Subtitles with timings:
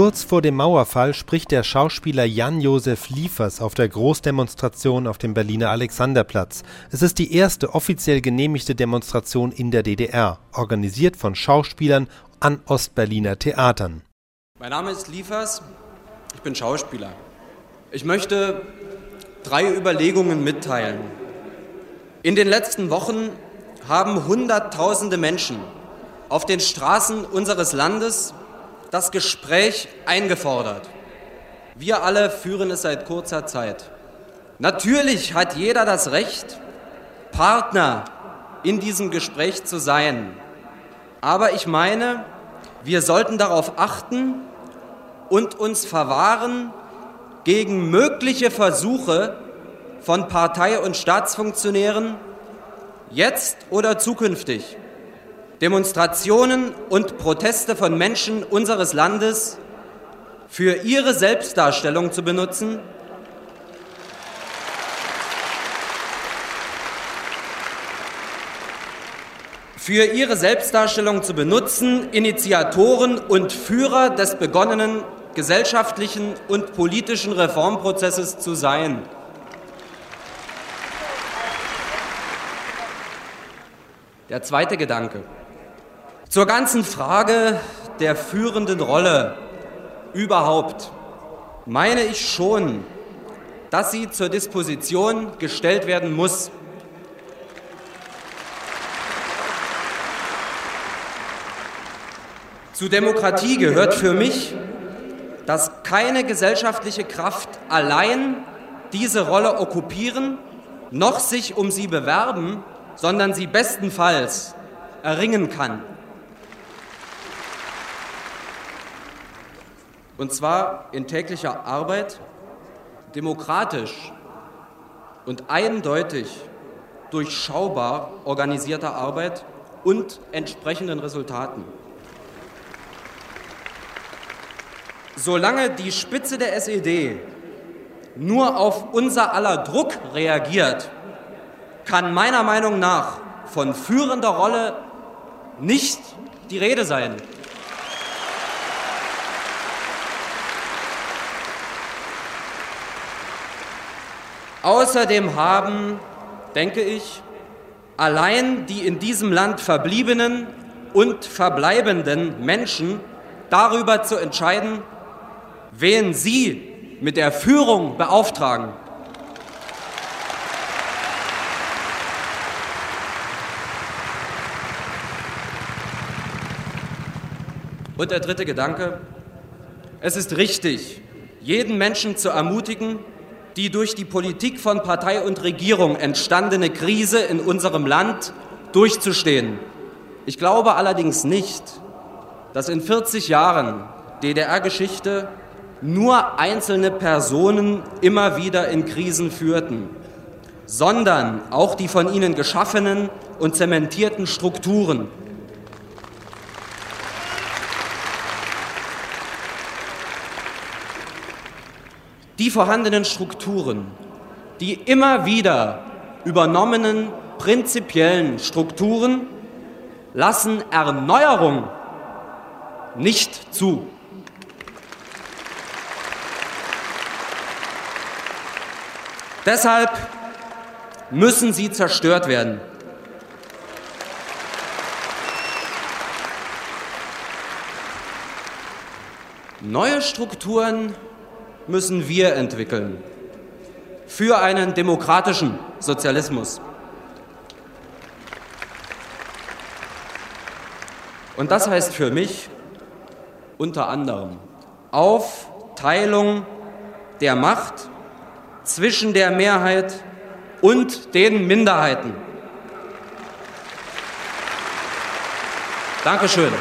[0.00, 5.70] Kurz vor dem Mauerfall spricht der Schauspieler Jan-Josef Liefers auf der Großdemonstration auf dem Berliner
[5.70, 6.62] Alexanderplatz.
[6.92, 12.06] Es ist die erste offiziell genehmigte Demonstration in der DDR, organisiert von Schauspielern
[12.38, 14.02] an Ostberliner Theatern.
[14.60, 15.62] Mein Name ist Liefers,
[16.32, 17.10] ich bin Schauspieler.
[17.90, 18.62] Ich möchte
[19.42, 21.00] drei Überlegungen mitteilen.
[22.22, 23.30] In den letzten Wochen
[23.88, 25.58] haben Hunderttausende Menschen
[26.28, 28.32] auf den Straßen unseres Landes
[28.90, 30.88] das Gespräch eingefordert.
[31.74, 33.90] Wir alle führen es seit kurzer Zeit.
[34.58, 36.58] Natürlich hat jeder das Recht,
[37.30, 38.04] Partner
[38.62, 40.34] in diesem Gespräch zu sein.
[41.20, 42.24] Aber ich meine,
[42.82, 44.34] wir sollten darauf achten
[45.28, 46.72] und uns verwahren
[47.44, 49.36] gegen mögliche Versuche
[50.00, 52.16] von Partei- und Staatsfunktionären,
[53.10, 54.76] jetzt oder zukünftig,
[55.60, 59.58] Demonstrationen und Proteste von Menschen unseres Landes
[60.48, 62.78] für ihre Selbstdarstellung zu benutzen,
[69.76, 75.02] für ihre Selbstdarstellung zu benutzen, Initiatoren und Führer des begonnenen
[75.34, 79.02] gesellschaftlichen und politischen Reformprozesses zu sein.
[84.28, 85.22] Der zweite Gedanke.
[86.28, 87.58] Zur ganzen Frage
[88.00, 89.38] der führenden Rolle
[90.12, 90.92] überhaupt
[91.64, 92.84] meine ich schon,
[93.70, 96.50] dass sie zur Disposition gestellt werden muss.
[102.74, 104.54] Zu Demokratie gehört für mich,
[105.46, 108.36] dass keine gesellschaftliche Kraft allein
[108.92, 110.36] diese Rolle okkupieren,
[110.90, 112.62] noch sich um sie bewerben,
[112.96, 114.54] sondern sie bestenfalls
[115.02, 115.82] erringen kann.
[120.18, 122.20] Und zwar in täglicher Arbeit,
[123.14, 124.12] demokratisch
[125.24, 126.28] und eindeutig
[127.10, 129.44] durchschaubar organisierter Arbeit
[129.84, 131.64] und entsprechenden Resultaten.
[135.16, 137.20] Solange die Spitze der SED
[138.16, 140.90] nur auf unser aller Druck reagiert,
[141.84, 144.76] kann meiner Meinung nach von führender Rolle
[145.60, 146.00] nicht
[146.50, 147.16] die Rede sein.
[154.68, 155.98] Außerdem haben,
[156.54, 157.22] denke ich,
[157.96, 160.46] allein die in diesem Land verbliebenen
[160.92, 163.00] und verbleibenden Menschen
[163.48, 164.82] darüber zu entscheiden,
[165.72, 168.74] wen sie mit der Führung beauftragen.
[177.96, 179.00] Und der dritte Gedanke,
[180.02, 181.00] es ist richtig,
[181.40, 182.98] jeden Menschen zu ermutigen,
[183.58, 188.32] die durch die Politik von Partei und Regierung entstandene Krise in unserem Land
[188.70, 189.58] durchzustehen.
[190.26, 191.64] Ich glaube allerdings nicht,
[192.52, 193.82] dass in 40 Jahren
[194.22, 195.26] DDR-Geschichte
[195.82, 199.90] nur einzelne Personen immer wieder in Krisen führten,
[200.66, 203.10] sondern auch die von ihnen geschaffenen
[203.40, 205.08] und zementierten Strukturen
[212.38, 213.86] die vorhandenen Strukturen,
[214.60, 215.84] die immer wieder
[216.24, 219.26] übernommenen prinzipiellen Strukturen
[220.14, 221.68] lassen Erneuerung
[222.96, 223.86] nicht zu.
[229.46, 229.90] Deshalb
[231.10, 232.60] müssen sie zerstört werden.
[239.60, 240.94] Neue Strukturen
[241.68, 243.02] müssen wir entwickeln
[244.06, 246.60] für einen demokratischen Sozialismus.
[251.36, 252.48] Und das heißt für mich
[253.58, 254.38] unter anderem
[254.90, 256.46] Aufteilung
[257.20, 257.74] der Macht
[258.64, 260.02] zwischen der Mehrheit
[260.62, 262.14] und den Minderheiten.
[266.04, 266.52] Dankeschön.